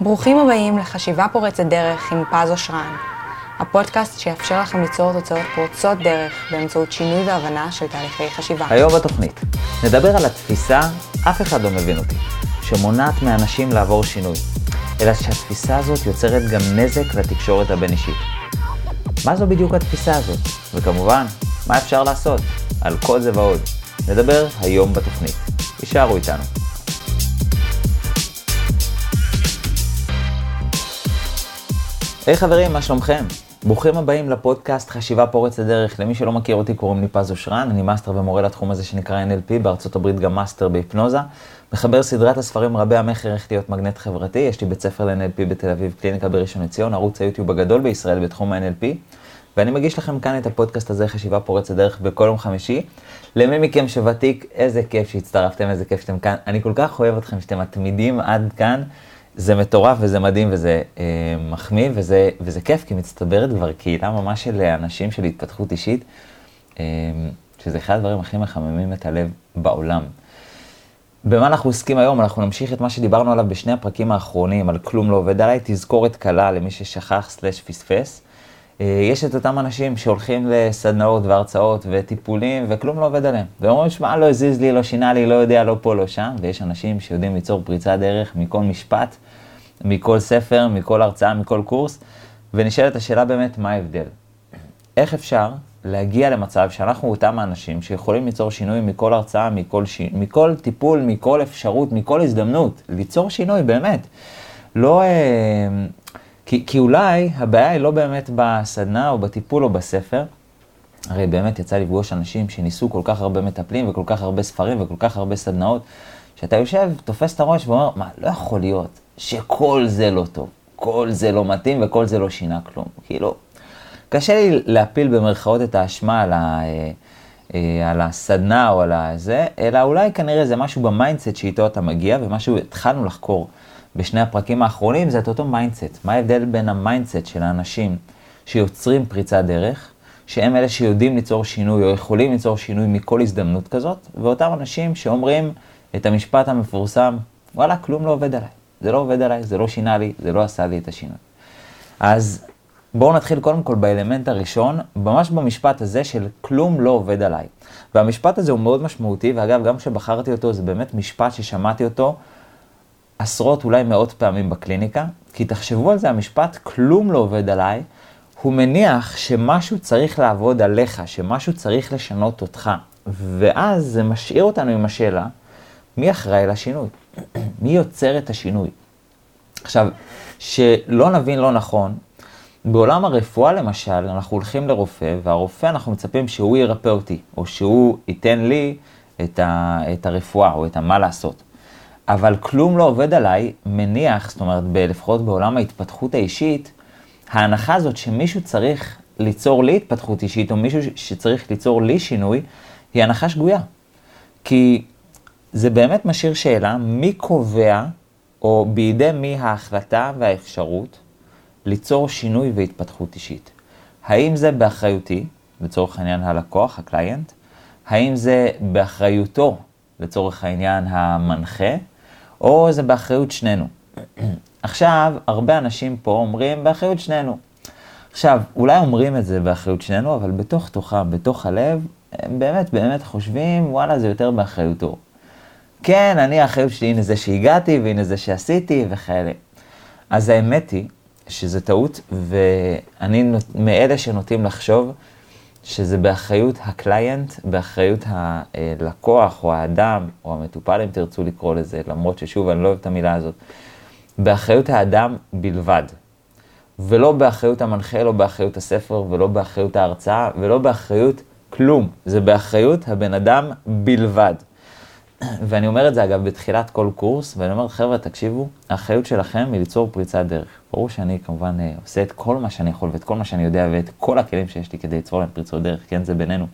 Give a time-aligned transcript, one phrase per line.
[0.00, 2.96] ברוכים הבאים לחשיבה פורצת דרך עם פז אושרן,
[3.58, 8.66] הפודקאסט שיאפשר לכם ליצור תוצאות פורצות דרך באמצעות שינוי והבנה של תהליכי חשיבה.
[8.70, 9.40] היום בתוכנית
[9.84, 10.80] נדבר על התפיסה,
[11.28, 12.14] אף אחד לא מבין אותי,
[12.62, 14.36] שמונעת מאנשים לעבור שינוי,
[15.00, 18.16] אלא שהתפיסה הזאת יוצרת גם נזק לתקשורת הבין-אישית.
[19.24, 20.38] מה זו בדיוק התפיסה הזאת?
[20.74, 21.26] וכמובן,
[21.66, 22.40] מה אפשר לעשות?
[22.80, 23.60] על כל זה ועוד.
[24.08, 25.36] נדבר היום בתוכנית.
[25.82, 26.42] יישארו איתנו.
[32.28, 33.24] היי hey, חברים, מה שלומכם?
[33.64, 36.00] ברוכים הבאים לפודקאסט חשיבה פורצת דרך.
[36.00, 39.62] למי שלא מכיר אותי קוראים לי פז אושרן, אני מאסטר ומורה לתחום הזה שנקרא NLP,
[39.62, 41.18] בארצות הברית גם מאסטר בהיפנוזה.
[41.72, 45.68] מחבר סדרת הספרים רבי המכר איך להיות מגנט חברתי, יש לי בית ספר ל-NLP בתל
[45.68, 48.86] אביב, קליניקה בראשון לציון, ערוץ היוטיוב הגדול בישראל בתחום ה-NLP.
[49.56, 52.82] ואני מגיש לכם כאן את הפודקאסט הזה, חשיבה פורצת דרך, בכל יום חמישי.
[53.36, 56.34] למי מכם שוותיק, איזה כיף שהצטרפתם, איזה כיף שאתם כאן.
[56.46, 58.82] אני כל כך אוהב אתכם שאתם מתמידים עד כאן.
[59.38, 61.04] זה מטורף וזה מדהים וזה אה,
[61.50, 66.04] מחמיא וזה, וזה כיף, כי מצטברת כבר קהילה ממש של אנשים של התפתחות אישית,
[66.80, 66.84] אה,
[67.64, 70.02] שזה אחד הדברים הכי מחממים את הלב בעולם.
[71.24, 72.20] במה אנחנו עוסקים היום?
[72.20, 76.16] אנחנו נמשיך את מה שדיברנו עליו בשני הפרקים האחרונים, על כלום לא עובד עליי, תזכורת
[76.16, 78.22] קלה למי ששכח סלש פספס.
[78.80, 83.46] אה, יש את אותם אנשים שהולכים לסדנאות והרצאות וטיפולים וכלום לא עובד עליהם.
[83.60, 86.30] ואומרים, שמע, לא הזיז לי, לא שינה לי, לא יודע, לא פה, לא שם.
[86.40, 89.16] ויש אנשים שיודעים ליצור פריצת דרך מכל משפט,
[89.84, 91.98] מכל ספר, מכל הרצאה, מכל קורס.
[92.54, 94.04] ונשאלת השאלה באמת, מה ההבדל?
[94.96, 95.50] איך אפשר
[95.84, 100.00] להגיע למצב שאנחנו אותם האנשים שיכולים ליצור שינוי מכל הרצאה, מכל, ש...
[100.12, 104.06] מכל טיפול, מכל אפשרות, מכל הזדמנות, ליצור שינוי באמת.
[104.74, 105.02] לא...
[105.02, 105.68] אה...
[106.46, 110.24] כי, כי אולי הבעיה היא לא באמת בסדנה או בטיפול או בספר,
[111.08, 114.94] הרי באמת יצא לפגוש אנשים שניסו כל כך הרבה מטפלים וכל כך הרבה ספרים וכל
[114.98, 115.82] כך הרבה סדנאות,
[116.36, 121.10] שאתה יושב, תופס את הראש ואומר, מה, לא יכול להיות שכל זה לא טוב, כל
[121.10, 122.86] זה לא מתאים וכל זה לא שינה כלום.
[123.06, 123.34] כאילו,
[124.08, 126.90] קשה לי להפיל במרכאות את האשמה על, ה, אה,
[127.54, 131.80] אה, על הסדנה או על הזה, אלא אולי כנראה זה משהו ב mindset שאיתו אתה
[131.80, 133.48] מגיע ומשהו התחלנו לחקור.
[133.96, 135.98] בשני הפרקים האחרונים זה את אותו mindset.
[136.04, 137.96] מה ההבדל בין ה mindset של האנשים
[138.46, 139.90] שיוצרים פריצת דרך,
[140.26, 145.52] שהם אלה שיודעים ליצור שינוי או יכולים ליצור שינוי מכל הזדמנות כזאת, ואותם אנשים שאומרים
[145.96, 147.16] את המשפט המפורסם,
[147.54, 148.57] וואלה, כלום לא עובד עליי.
[148.80, 151.16] זה לא עובד עליי, זה לא שינה לי, זה לא עשה לי את השינוי.
[152.00, 152.44] אז
[152.94, 157.46] בואו נתחיל קודם כל באלמנט הראשון, ממש במשפט הזה של כלום לא עובד עליי.
[157.94, 162.16] והמשפט הזה הוא מאוד משמעותי, ואגב, גם כשבחרתי אותו, זה באמת משפט ששמעתי אותו
[163.18, 167.82] עשרות, אולי מאות פעמים בקליניקה, כי תחשבו על זה, המשפט כלום לא עובד עליי,
[168.42, 172.70] הוא מניח שמשהו צריך לעבוד עליך, שמשהו צריך לשנות אותך.
[173.06, 175.26] ואז זה משאיר אותנו עם השאלה,
[175.96, 176.88] מי אחראי לשינוי?
[177.62, 178.70] מי יוצר את השינוי?
[179.64, 179.88] עכשיו,
[180.38, 181.94] שלא נבין לא נכון,
[182.64, 188.38] בעולם הרפואה למשל, אנחנו הולכים לרופא, והרופא אנחנו מצפים שהוא ירפא אותי, או שהוא ייתן
[188.38, 188.76] לי
[189.24, 191.42] את, ה, את הרפואה, או את המה לעשות.
[192.08, 196.72] אבל כלום לא עובד עליי, מניח, זאת אומרת, לפחות בעולם ההתפתחות האישית,
[197.30, 202.42] ההנחה הזאת שמישהו צריך ליצור לי התפתחות אישית, או מישהו שצריך ליצור לי שינוי,
[202.94, 203.60] היא הנחה שגויה.
[204.44, 204.84] כי
[205.52, 207.84] זה באמת משאיר שאלה, מי קובע,
[208.42, 210.98] או בידי מי ההחלטה והאפשרות
[211.66, 213.50] ליצור שינוי והתפתחות אישית?
[214.04, 215.26] האם זה באחריותי,
[215.60, 217.32] לצורך העניין הלקוח, הקליינט?
[217.86, 219.58] האם זה באחריותו,
[220.00, 221.74] לצורך העניין המנחה?
[222.40, 223.68] או זה באחריות שנינו.
[224.62, 227.38] עכשיו, הרבה אנשים פה אומרים באחריות שנינו.
[228.12, 233.02] עכשיו, אולי אומרים את זה באחריות שנינו, אבל בתוך תוכם, בתוך הלב, הם באמת באמת
[233.02, 234.96] חושבים, וואלה, זה יותר באחריותו.
[235.82, 239.32] כן, אני האחריות שלי, הנה זה שהגעתי, והנה זה שעשיתי, וכאלה.
[240.10, 240.88] אז האמת היא
[241.28, 244.92] שזה טעות, ואני מאלה שנוטים לחשוב
[245.64, 252.48] שזה באחריות הקליינט, באחריות הלקוח או האדם או המטופל, אם תרצו לקרוא לזה, למרות ששוב,
[252.48, 253.34] אני לא אוהב את המילה הזאת,
[254.18, 255.82] באחריות האדם בלבד.
[256.78, 261.88] ולא באחריות המנחה, לא באחריות הספר, ולא באחריות ההרצאה, ולא באחריות כלום.
[262.06, 264.34] זה באחריות הבן אדם בלבד.
[265.22, 269.60] ואני אומר את זה אגב בתחילת כל קורס, ואני אומר, חבר'ה, תקשיבו, האחריות שלכם היא
[269.60, 270.48] ליצור פריצת דרך.
[270.72, 273.68] ברור שאני כמובן אה, עושה את כל מה שאני יכול ואת כל מה שאני יודע
[273.72, 276.46] ואת כל הכלים שיש לי כדי ליצור להם פריצות דרך, כן, זה בינינו.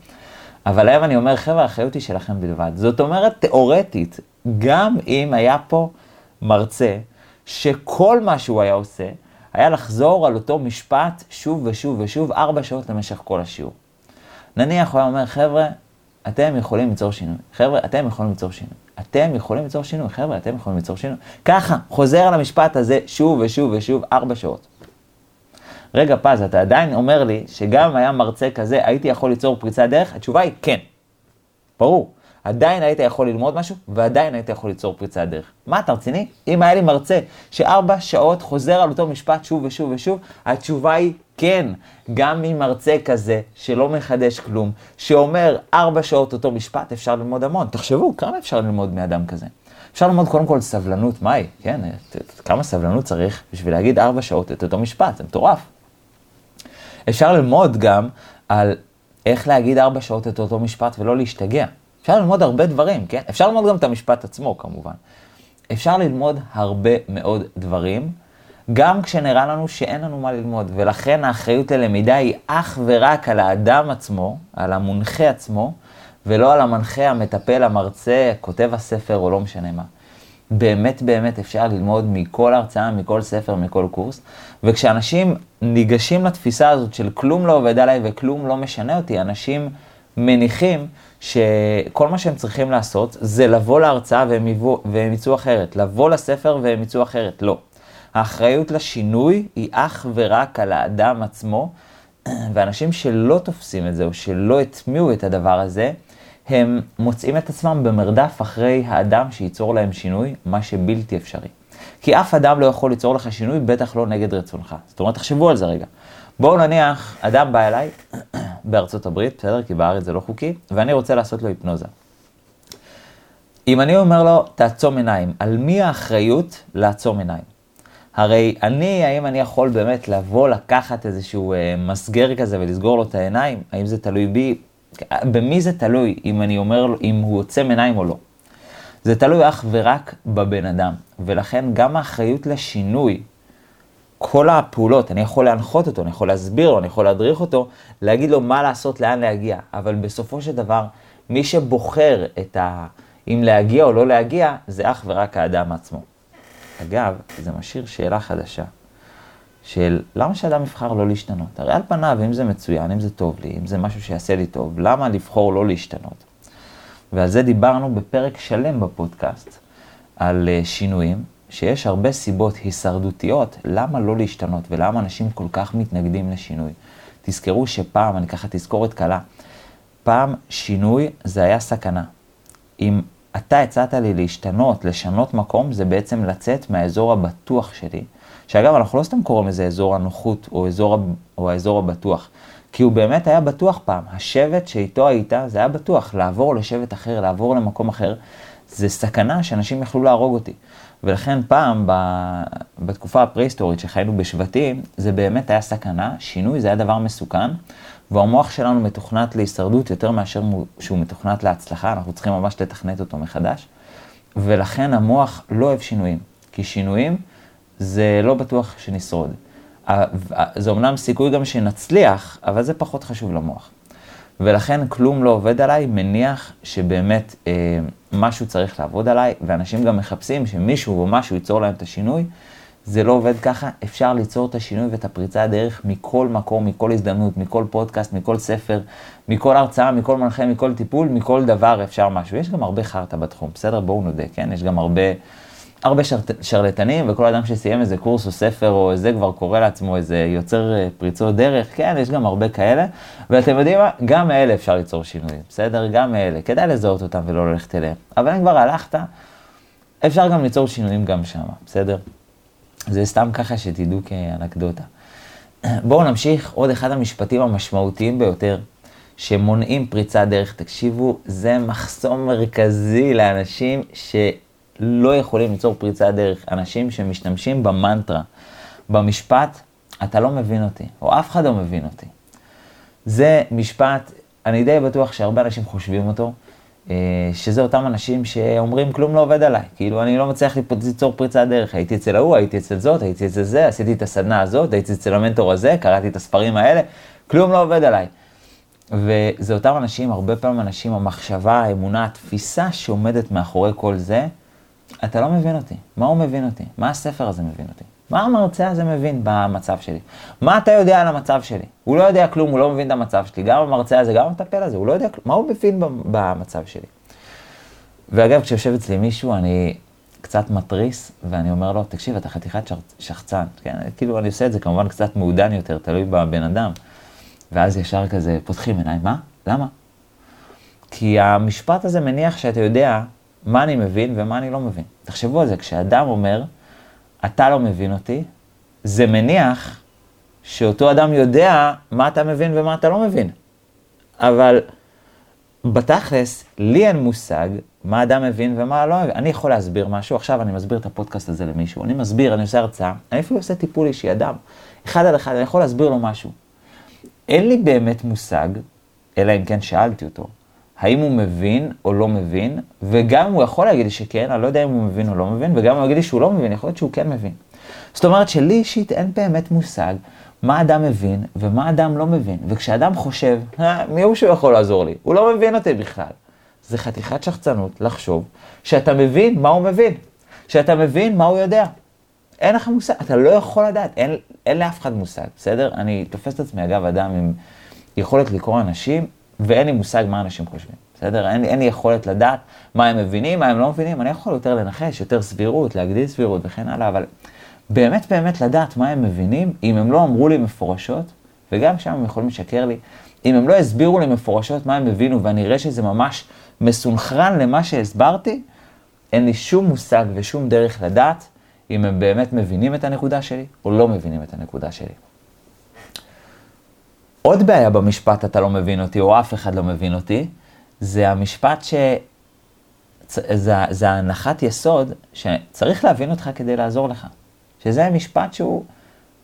[0.66, 2.72] אבל היום אני אומר, חבר'ה, האחריות היא שלכם בלבד.
[2.74, 4.20] זאת אומרת, תיאורטית,
[4.58, 5.90] גם אם היה פה
[6.42, 6.98] מרצה
[7.46, 9.08] שכל מה שהוא היה עושה,
[9.52, 13.72] היה לחזור על אותו משפט שוב ושוב ושוב, ארבע שעות למשך כל השיעור.
[14.56, 15.66] נניח הוא היה אומר, חבר'ה,
[16.28, 17.36] אתם יכולים ליצור שינוי.
[17.52, 18.74] חבר'ה, אתם יכולים ליצור שינוי.
[19.00, 21.16] אתם יכולים ליצור שינוי, חבר'ה, אתם יכולים ליצור שינוי.
[21.44, 24.66] ככה, חוזר על המשפט הזה שוב ושוב ושוב, ארבע שעות.
[25.94, 29.86] רגע, פז, אתה עדיין אומר לי שגם אם היה מרצה כזה, הייתי יכול ליצור פריצת
[29.90, 30.14] דרך?
[30.14, 30.78] התשובה היא כן.
[31.80, 32.10] ברור.
[32.44, 35.52] עדיין היית יכול ללמוד משהו, ועדיין היית יכול ליצור פריצת דרך.
[35.66, 36.26] מה, אתה רציני?
[36.48, 41.12] אם היה לי מרצה שארבע שעות חוזר על אותו משפט שוב ושוב ושוב, התשובה היא
[41.36, 41.72] כן.
[42.14, 47.66] גם ממרצה כזה, שלא מחדש כלום, שאומר ארבע שעות אותו משפט, אפשר ללמוד המון.
[47.70, 49.46] תחשבו, כמה אפשר ללמוד מאדם כזה?
[49.92, 51.46] אפשר ללמוד קודם כל סבלנות, מהי?
[51.62, 51.80] כן,
[52.44, 55.60] כמה סבלנות צריך בשביל להגיד ארבע שעות את אותו משפט, זה מטורף.
[57.08, 58.08] אפשר ללמוד גם
[58.48, 58.76] על
[59.26, 61.66] איך להגיד ארבע שעות את אותו משפט ולא להשתגע.
[62.02, 63.22] אפשר ללמוד הרבה דברים, כן?
[63.30, 64.92] אפשר ללמוד גם את המשפט עצמו, כמובן.
[65.72, 68.12] אפשר ללמוד הרבה מאוד דברים,
[68.72, 73.90] גם כשנראה לנו שאין לנו מה ללמוד, ולכן האחריות ללמידה היא אך ורק על האדם
[73.90, 75.72] עצמו, על המונחה עצמו,
[76.26, 79.82] ולא על המנחה, המטפל, המרצה, כותב הספר או לא משנה מה.
[80.50, 84.20] באמת באמת אפשר ללמוד מכל הרצאה, מכל ספר, מכל קורס,
[84.64, 89.68] וכשאנשים ניגשים לתפיסה הזאת של כלום לא עובד עליי וכלום לא משנה אותי, אנשים
[90.16, 90.86] מניחים
[91.20, 96.58] שכל מה שהם צריכים לעשות זה לבוא להרצאה והם, יבוא, והם יצאו אחרת, לבוא לספר
[96.62, 97.58] והם יצאו אחרת, לא.
[98.14, 101.72] האחריות לשינוי היא אך ורק על האדם עצמו,
[102.52, 105.92] ואנשים שלא תופסים את זה או שלא הטמיעו את הדבר הזה,
[106.48, 111.48] הם מוצאים את עצמם במרדף אחרי האדם שייצור להם שינוי, מה שבלתי אפשרי.
[112.00, 114.76] כי אף אדם לא יכול ליצור לך שינוי, בטח לא נגד רצונך.
[114.86, 115.86] זאת אומרת, תחשבו על זה רגע.
[116.40, 117.90] בואו נניח, אדם בא אליי
[118.64, 119.62] בארצות הברית, בסדר?
[119.62, 121.86] כי בארץ זה לא חוקי, ואני רוצה לעשות לו היפנוזה.
[123.68, 127.53] אם אני אומר לו, תעצום עיניים, על מי האחריות לעצום עיניים?
[128.14, 133.14] הרי אני, האם אני יכול באמת לבוא, לקחת איזשהו אה, מסגר כזה ולסגור לו את
[133.14, 133.62] העיניים?
[133.72, 134.58] האם זה תלוי בי?
[135.24, 138.16] במי זה תלוי אם אני אומר לו, אם הוא עוצם עיניים או לא?
[139.02, 143.22] זה תלוי אך ורק בבן אדם, ולכן גם האחריות לשינוי
[144.18, 147.68] כל הפעולות, אני יכול להנחות אותו, אני יכול להסביר לו, אני יכול להדריך אותו,
[148.02, 150.84] להגיד לו מה לעשות, לאן להגיע, אבל בסופו של דבר,
[151.30, 152.86] מי שבוחר את ה...
[153.28, 156.13] אם להגיע או לא להגיע, זה אך ורק האדם עצמו.
[156.82, 158.64] אגב, זה משאיר שאלה חדשה,
[159.62, 161.60] של למה שאדם יבחר לא להשתנות?
[161.60, 164.46] הרי על פניו, אם זה מצוין, אם זה טוב לי, אם זה משהו שיעשה לי
[164.46, 166.24] טוב, למה לבחור לא להשתנות?
[167.12, 169.58] ועל זה דיברנו בפרק שלם בפודקאסט,
[170.16, 176.30] על אה, שינויים, שיש הרבה סיבות הישרדותיות למה לא להשתנות ולמה אנשים כל כך מתנגדים
[176.30, 176.72] לשינוי.
[177.22, 179.18] תזכרו שפעם, אני ככה תזכורת קלה,
[180.02, 182.04] פעם שינוי זה היה סכנה.
[182.80, 183.00] אם
[183.36, 188.04] אתה הצעת לי להשתנות, לשנות מקום, זה בעצם לצאת מהאזור הבטוח שלי.
[188.46, 190.98] שאגב, אנחנו לא סתם קוראים לזה אזור הנוחות או, אזור,
[191.38, 192.30] או האזור הבטוח,
[192.72, 194.02] כי הוא באמת היה בטוח פעם.
[194.10, 196.14] השבט שאיתו היית, זה היה בטוח.
[196.14, 198.14] לעבור לשבט אחר, לעבור למקום אחר,
[198.68, 200.52] זה סכנה שאנשים יכלו להרוג אותי.
[201.04, 201.92] ולכן פעם, ב,
[202.78, 207.50] בתקופה הפרה-היסטורית שחיינו בשבטים, זה באמת היה סכנה, שינוי זה היה דבר מסוכן,
[208.10, 210.42] והמוח שלנו מתוכנת להישרדות יותר מאשר
[210.78, 213.68] שהוא מתוכנת להצלחה, אנחנו צריכים ממש לתכנת אותו מחדש,
[214.36, 216.18] ולכן המוח לא אוהב שינויים,
[216.52, 217.16] כי שינויים
[217.78, 219.30] זה לא בטוח שנשרוד.
[220.56, 223.70] זה אמנם סיכוי גם שנצליח, אבל זה פחות חשוב למוח.
[224.40, 227.52] ולכן כלום לא עובד עליי, מניח שבאמת אה,
[228.12, 232.24] משהו צריך לעבוד עליי, ואנשים גם מחפשים שמישהו או משהו ייצור להם את השינוי.
[232.86, 237.36] זה לא עובד ככה, אפשר ליצור את השינוי ואת הפריצה הדרך מכל מקום, מכל הזדמנות,
[237.36, 238.80] מכל פודקאסט, מכל ספר,
[239.28, 242.36] מכל הרצאה, מכל מנחה, מכל טיפול, מכל דבר אפשר משהו.
[242.36, 243.80] יש גם הרבה חרטא בתחום, בסדר?
[243.80, 244.52] בואו נודה, כן?
[244.52, 245.02] יש גם הרבה...
[245.84, 249.96] הרבה שר, שרלטנים, וכל אדם שסיים איזה קורס או ספר או איזה כבר קורא לעצמו
[249.96, 252.86] איזה יוצר אה, פריצות דרך, כן, יש גם הרבה כאלה,
[253.30, 253.90] ואתם יודעים מה?
[254.04, 255.86] גם מאלה אפשר ליצור שינויים, בסדר?
[255.92, 256.42] גם מאלה.
[256.42, 257.94] כדאי לזהות אותם ולא ללכת אליהם.
[258.16, 258.98] אבל אם כבר הלכת,
[260.06, 261.96] אפשר גם ליצור שינויים גם שם, בסדר?
[262.86, 264.82] זה סתם ככה שתדעו כאנקדוטה.
[265.64, 268.58] בואו נמשיך, עוד אחד המשפטים המשמעותיים ביותר
[269.16, 270.54] שמונעים פריצת דרך.
[270.54, 274.16] תקשיבו, זה מחסום מרכזי לאנשים ש...
[274.80, 276.44] לא יכולים ליצור פריצת דרך.
[276.50, 278.22] אנשים שמשתמשים במנטרה,
[278.90, 279.60] במשפט,
[280.04, 282.06] אתה לא מבין אותי, או אף אחד לא מבין אותי.
[283.06, 284.12] זה משפט,
[284.46, 286.32] אני די בטוח שהרבה אנשים חושבים אותו,
[287.32, 291.74] שזה אותם אנשים שאומרים כלום לא עובד עליי, כאילו אני לא מצליח ליצור פריצת דרך,
[291.74, 295.14] הייתי אצל ההוא, הייתי אצל זאת, הייתי אצל זה, עשיתי את הסדנה הזאת, הייתי אצל
[295.14, 296.80] המנטור הזה, קראתי את הספרים האלה,
[297.30, 298.06] כלום לא עובד עליי.
[298.90, 304.26] וזה אותם אנשים, הרבה פעמים אנשים, המחשבה, האמונה, התפיסה שעומדת מאחורי כל זה,
[305.04, 305.74] אתה לא מבין אותי.
[305.96, 306.64] מה הוא מבין אותי?
[306.78, 307.84] מה הספר הזה מבין אותי?
[308.10, 309.98] מה המרצה הזה מבין במצב שלי?
[310.40, 311.64] מה אתה יודע על המצב שלי?
[311.84, 313.42] הוא לא יודע כלום, הוא לא מבין את המצב שלי.
[313.42, 315.22] גם המרצה הזה, גם המטפל הזה, הוא לא יודע כלום.
[315.24, 316.86] מה הוא מבין במצב שלי?
[318.08, 319.74] ואגב, כשיושב אצלי מישהו, אני
[320.20, 323.76] קצת מתריס, ואני אומר לו, תקשיב, אתה חתיכת שחצן, כן?
[323.96, 326.70] כאילו, אני עושה את זה כמובן קצת מעודן יותר, תלוי בבן אדם.
[327.52, 329.16] ואז ישר כזה פותחים עיניים, מה?
[329.46, 329.66] למה?
[330.90, 333.02] כי המשפט הזה מניח שאתה יודע
[333.46, 334.84] מה אני מבין ומה אני לא מבין.
[335.04, 336.42] תחשבו על זה, כשאדם אומר,
[337.24, 338.22] אתה לא מבין אותי,
[338.84, 339.80] זה מניח
[340.42, 343.30] שאותו אדם יודע מה אתה מבין ומה אתה לא מבין.
[344.18, 344.60] אבל
[345.64, 347.48] בתכלס, לי אין מושג
[347.84, 349.10] מה אדם מבין ומה לא מבין.
[349.10, 352.58] אני יכול להסביר משהו, עכשיו אני מסביר את הפודקאסט הזה למישהו, אני מסביר, אני עושה
[352.58, 354.34] הרצאה, אני אפילו עושה טיפול אישי, אדם,
[354.86, 356.30] אחד על אחד, אני יכול להסביר לו משהו.
[357.28, 358.48] אין לי באמת מושג,
[359.18, 360.26] אלא אם כן שאלתי אותו,
[360.78, 364.46] האם הוא מבין או לא מבין, וגם אם הוא יכול להגיד לי שכן, אני לא
[364.46, 366.52] יודע אם הוא מבין או לא מבין, וגם אם הוא יגיד לי שהוא לא מבין,
[366.52, 367.32] יכול להיות שהוא כן מבין.
[367.94, 369.94] זאת אומרת שלי אישית אין באמת מושג
[370.42, 372.38] מה אדם מבין ומה אדם לא מבין.
[372.48, 374.94] וכשאדם חושב, אה, מי הוא שהוא יכול לעזור לי?
[375.02, 376.12] הוא לא מבין אותי בכלל.
[376.68, 378.24] זה חתיכת שחצנות לחשוב
[378.62, 379.94] שאתה מבין מה הוא מבין,
[380.48, 381.64] שאתה מבין מה הוא יודע.
[382.38, 384.16] אין לך מושג, אתה לא יכול לדעת, אין,
[384.46, 385.70] אין לאף אחד מושג, בסדר?
[385.74, 387.32] אני תופס את עצמי, אגב, אדם עם
[387.96, 389.06] יכולת לקרוא אנשים,
[389.40, 391.28] ואין לי מושג מה אנשים חושבים, בסדר?
[391.28, 392.40] אין, אין לי יכולת לדעת
[392.74, 396.42] מה הם מבינים, מה הם לא מבינים, אני יכול יותר לנחש, יותר סבירות, להגדיל סבירות
[396.44, 397.04] וכן הלאה, אבל
[397.70, 401.12] באמת באמת לדעת מה הם מבינים, אם הם לא אמרו לי מפורשות,
[401.52, 402.76] וגם שם הם יכולים לשקר לי,
[403.24, 406.24] אם הם לא הסבירו לי מפורשות מה הם הבינו, ואני אראה שזה ממש
[406.60, 408.42] מסונכרן למה שהסברתי,
[409.12, 411.24] אין לי שום מושג ושום דרך לדעת
[411.70, 414.94] אם הם באמת מבינים את הנקודה שלי או לא מבינים את הנקודה שלי.
[417.26, 420.28] עוד בעיה במשפט אתה לא מבין אותי, או אף אחד לא מבין אותי,
[420.80, 421.74] זה המשפט ש...
[423.08, 427.06] זה, זה הנחת יסוד שצריך להבין אותך כדי לעזור לך.
[427.62, 428.64] שזה משפט שהוא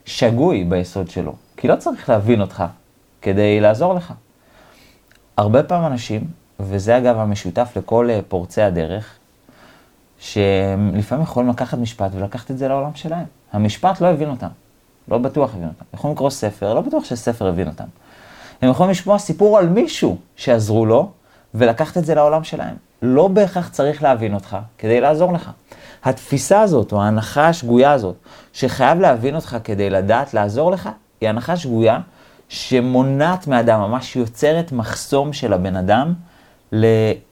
[0.05, 2.65] שגוי ביסוד שלו, כי לא צריך להבין אותך
[3.23, 4.13] כדי לעזור לך.
[5.37, 6.25] הרבה פעמים אנשים,
[6.61, 9.19] וזה אגב המשותף לכל אה, פורצי הדרך,
[10.19, 13.25] שלפעמים יכולים לקחת משפט ולקחת את זה לעולם שלהם.
[13.53, 14.49] המשפט לא הבין אותם,
[15.11, 15.85] לא בטוח הבין אותם.
[15.95, 17.85] יכולים לקרוא ספר, לא בטוח שספר הבין אותם.
[18.63, 21.11] הם יכולים לשמוע סיפור על מישהו שעזרו לו,
[21.55, 22.77] ולקחת את זה לעולם שלהם.
[23.03, 25.51] לא בהכרח צריך להבין אותך כדי לעזור לך.
[26.05, 28.15] התפיסה הזאת, או ההנחה השגויה הזאת,
[28.53, 30.89] שחייב להבין אותך כדי לדעת לעזור לך,
[31.21, 32.01] היא הנחה שגויה
[32.49, 36.15] שמונעת מאדם, ממש יוצרת מחסום של הבן אדם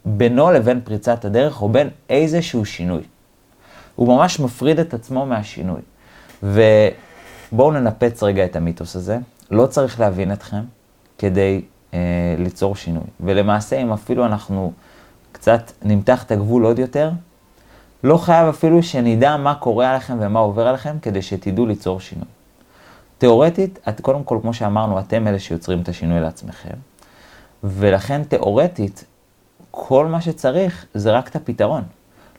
[0.05, 3.01] בינו לבין פריצת הדרך, או בין איזשהו שינוי.
[3.95, 5.81] הוא ממש מפריד את עצמו מהשינוי.
[7.53, 9.17] ובואו ננפץ רגע את המיתוס הזה.
[9.51, 10.61] לא צריך להבין אתכם
[11.17, 11.61] כדי
[11.93, 11.99] אה,
[12.37, 13.03] ליצור שינוי.
[13.19, 14.73] ולמעשה, אם אפילו אנחנו
[15.31, 17.11] קצת נמתח את הגבול עוד יותר,
[18.03, 22.27] לא חייב אפילו שנדע מה קורה עליכם ומה עובר עליכם כדי שתדעו ליצור שינוי.
[23.17, 26.73] תיאורטית, את, קודם כל, כמו שאמרנו, אתם אלה שיוצרים את השינוי לעצמכם,
[27.63, 29.05] ולכן תיאורטית,
[29.71, 31.83] כל מה שצריך זה רק את הפתרון.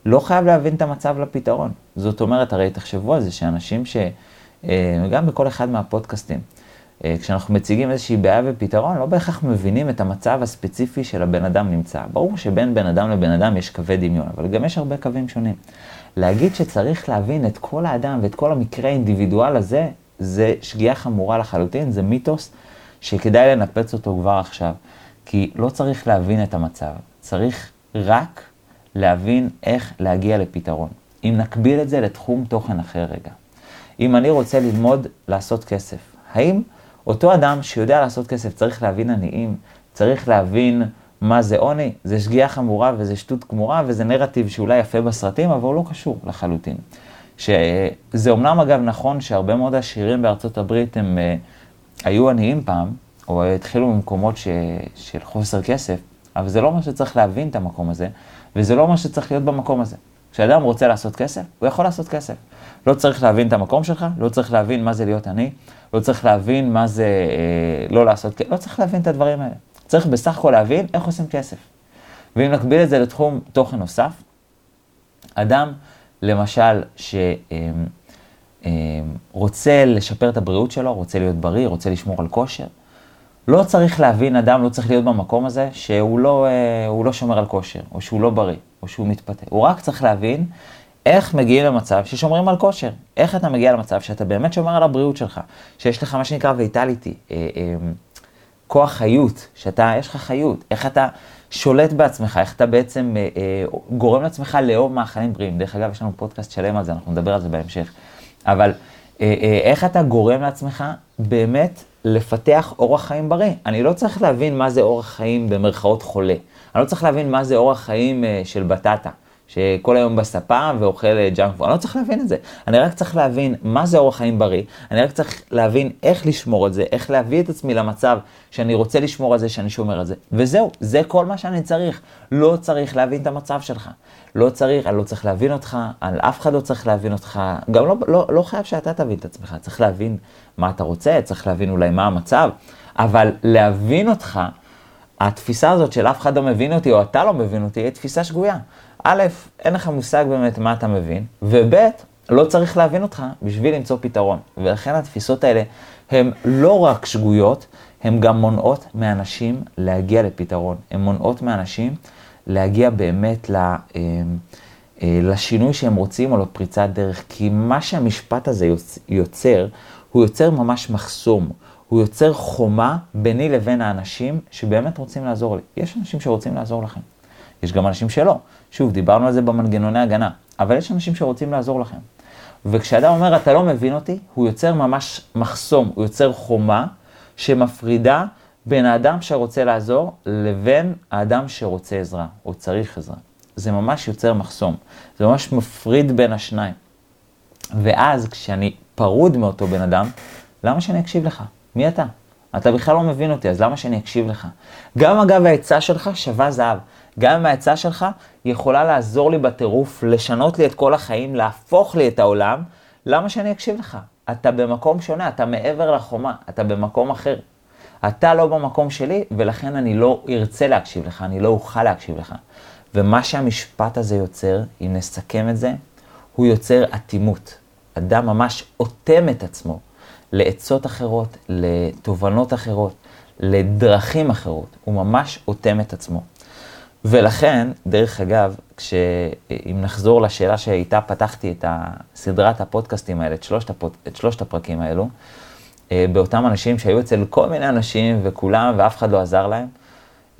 [0.06, 1.72] לא חייב להבין את המצב לפתרון.
[1.96, 3.96] זאת אומרת, הרי תחשבו על זה שאנשים ש...
[4.68, 6.40] אה, גם בכל אחד מהפודקאסטים,
[7.04, 11.70] אה, כשאנחנו מציגים איזושהי בעיה ופתרון, לא בהכרח מבינים את המצב הספציפי של הבן אדם
[11.70, 12.02] נמצא.
[12.12, 15.54] ברור שבין בן אדם לבן אדם יש קווי דמיון, אבל גם יש הרבה קווים שונים.
[16.16, 19.88] להגיד שצריך להבין את כל האדם ואת כל המקרה האינדיבידואל הזה,
[20.18, 22.52] זה שגיאה חמורה לחלוטין, זה מיתוס
[23.00, 24.74] שכדאי לנפץ אותו כבר עכשיו.
[25.26, 28.42] כי לא צריך להבין את המצב, צריך רק
[28.94, 30.88] להבין איך להגיע לפתרון.
[31.24, 33.30] אם נקביל את זה לתחום תוכן אחר רגע.
[34.00, 35.98] אם אני רוצה ללמוד לעשות כסף,
[36.32, 36.62] האם
[37.06, 39.56] אותו אדם שיודע לעשות כסף צריך להבין עניים,
[39.92, 40.82] צריך להבין
[41.20, 45.62] מה זה עוני, זה שגיאה חמורה וזה שטות גמורה וזה נרטיב שאולי יפה בסרטים, אבל
[45.62, 46.76] הוא לא קשור לחלוטין.
[47.38, 52.88] שזה אומנם אגב נכון שהרבה מאוד עשירים בארצות הברית הם uh, היו עניים פעם,
[53.28, 54.48] או התחילו ממקומות ש,
[54.94, 56.00] של חוסר כסף,
[56.36, 58.08] אבל זה לא מה שצריך להבין את המקום הזה,
[58.56, 59.96] וזה לא מה שצריך להיות במקום הזה.
[60.32, 62.34] כשאדם רוצה לעשות כסף, הוא יכול לעשות כסף.
[62.86, 65.50] לא צריך להבין את המקום שלך, לא צריך להבין מה זה להיות עני,
[65.94, 69.54] לא צריך להבין מה זה אה, לא לעשות כסף, לא צריך להבין את הדברים האלה.
[69.86, 71.56] צריך בסך הכל להבין איך עושים כסף.
[72.36, 74.12] ואם נקביל את זה לתחום תוכן נוסף,
[75.34, 75.72] אדם,
[76.22, 77.30] למשל, שרוצה
[79.70, 82.66] אה, אה, לשפר את הבריאות שלו, רוצה להיות בריא, רוצה לשמור על כושר,
[83.48, 87.46] לא צריך להבין אדם, לא צריך להיות במקום הזה, שהוא לא, אה, לא שומר על
[87.46, 89.46] כושר, או שהוא לא בריא, או שהוא מתפתה.
[89.48, 90.46] הוא רק צריך להבין
[91.06, 92.90] איך מגיעים למצב ששומרים על כושר.
[93.16, 95.40] איך אתה מגיע למצב שאתה באמת שומר על הבריאות שלך,
[95.78, 97.74] שיש לך מה שנקרא vitality, אה, אה,
[98.66, 101.08] כוח חיות, שאתה, יש לך חיות, איך אתה
[101.50, 105.58] שולט בעצמך, איך אתה בעצם אה, אה, גורם לעצמך לאהוב מאכלים בריאים.
[105.58, 107.92] דרך אגב, יש לנו פודקאסט שלם על זה, אנחנו נדבר על זה בהמשך.
[108.46, 108.72] אבל
[109.20, 110.84] אה, אה, איך אתה גורם לעצמך
[111.18, 113.52] באמת לפתח אורח חיים בריא.
[113.66, 116.34] אני לא צריך להבין מה זה אורח חיים במרכאות חולה.
[116.74, 119.10] אני לא צריך להבין מה זה אורח חיים אה, של בטטה.
[119.54, 122.36] שכל היום בספה ואוכל junk food, אני לא צריך להבין את זה.
[122.68, 126.66] אני רק צריך להבין מה זה אורח חיים בריא, אני רק צריך להבין איך לשמור
[126.66, 128.18] את זה, איך להביא את עצמי למצב
[128.50, 130.14] שאני רוצה לשמור על זה, שאני שומר על זה.
[130.32, 132.00] וזהו, זה כל מה שאני צריך.
[132.32, 133.90] לא צריך להבין את המצב שלך.
[134.34, 137.40] לא צריך, אני לא צריך להבין אותך, על אף אחד לא צריך להבין אותך.
[137.70, 140.16] גם לא, לא, לא חייב שאתה תבין את עצמך, צריך להבין
[140.56, 142.50] מה אתה רוצה, צריך להבין אולי מה המצב,
[142.98, 144.40] אבל להבין אותך,
[145.20, 148.24] התפיסה הזאת של אף אחד לא מבין אותי או אתה לא מבין אותי, היא תפיסה
[148.24, 148.56] שגויה.
[149.04, 149.22] א',
[149.58, 151.74] אין לך מושג באמת מה אתה מבין, וב',
[152.28, 154.38] לא צריך להבין אותך בשביל למצוא פתרון.
[154.58, 155.62] ולכן התפיסות האלה
[156.10, 157.66] הן לא רק שגויות,
[158.02, 160.76] הן גם מונעות מאנשים להגיע לפתרון.
[160.90, 161.94] הן מונעות מאנשים
[162.46, 163.76] להגיע באמת ל, אה,
[165.02, 167.24] אה, לשינוי שהם רוצים או לפריצת דרך.
[167.28, 168.74] כי מה שהמשפט הזה
[169.08, 169.66] יוצר,
[170.12, 171.50] הוא יוצר ממש מחסום.
[171.88, 175.62] הוא יוצר חומה ביני לבין האנשים שבאמת רוצים לעזור לי.
[175.76, 177.00] יש אנשים שרוצים לעזור לכם.
[177.62, 178.38] יש גם אנשים שלא.
[178.70, 181.96] שוב, דיברנו על זה במנגנוני הגנה, אבל יש אנשים שרוצים לעזור לכם.
[182.66, 186.86] וכשאדם אומר, אתה לא מבין אותי, הוא יוצר ממש מחסום, הוא יוצר חומה
[187.36, 188.24] שמפרידה
[188.66, 193.16] בין האדם שרוצה לעזור לבין האדם שרוצה עזרה, או צריך עזרה.
[193.56, 194.76] זה ממש יוצר מחסום,
[195.18, 196.74] זה ממש מפריד בין השניים.
[197.82, 200.10] ואז כשאני פרוד מאותו בן אדם,
[200.64, 201.42] למה שאני אקשיב לך?
[201.76, 202.04] מי אתה?
[202.56, 204.46] אתה בכלל לא מבין אותי, אז למה שאני אקשיב לך?
[204.98, 206.78] גם אגב העצה שלך שווה זהב.
[207.20, 208.06] גם אם העצה שלך
[208.44, 212.62] יכולה לעזור לי בטירוף, לשנות לי את כל החיים, להפוך לי את העולם,
[213.06, 213.98] למה שאני אקשיב לך?
[214.30, 217.36] אתה במקום שונה, אתה מעבר לחומה, אתה במקום אחר.
[218.08, 222.34] אתה לא במקום שלי, ולכן אני לא ארצה להקשיב לך, אני לא אוכל להקשיב לך.
[222.94, 225.72] ומה שהמשפט הזה יוצר, אם נסכם את זה,
[226.36, 227.54] הוא יוצר אטימות.
[227.94, 229.80] אדם ממש אוטם את עצמו
[230.32, 232.94] לעצות אחרות, לתובנות אחרות,
[233.40, 234.76] לדרכים אחרות.
[234.84, 236.22] הוא ממש אוטם את עצמו.
[237.04, 238.94] ולכן, דרך אגב, כש...
[239.50, 241.64] אם נחזור לשאלה שאיתה פתחתי את
[242.14, 243.92] סדרת הפודקאסטים האלה, את שלושת, הפוד...
[244.08, 245.08] את שלושת הפרקים האלו,
[245.92, 249.66] אה, באותם אנשים שהיו אצל כל מיני אנשים וכולם, ואף אחד לא עזר להם.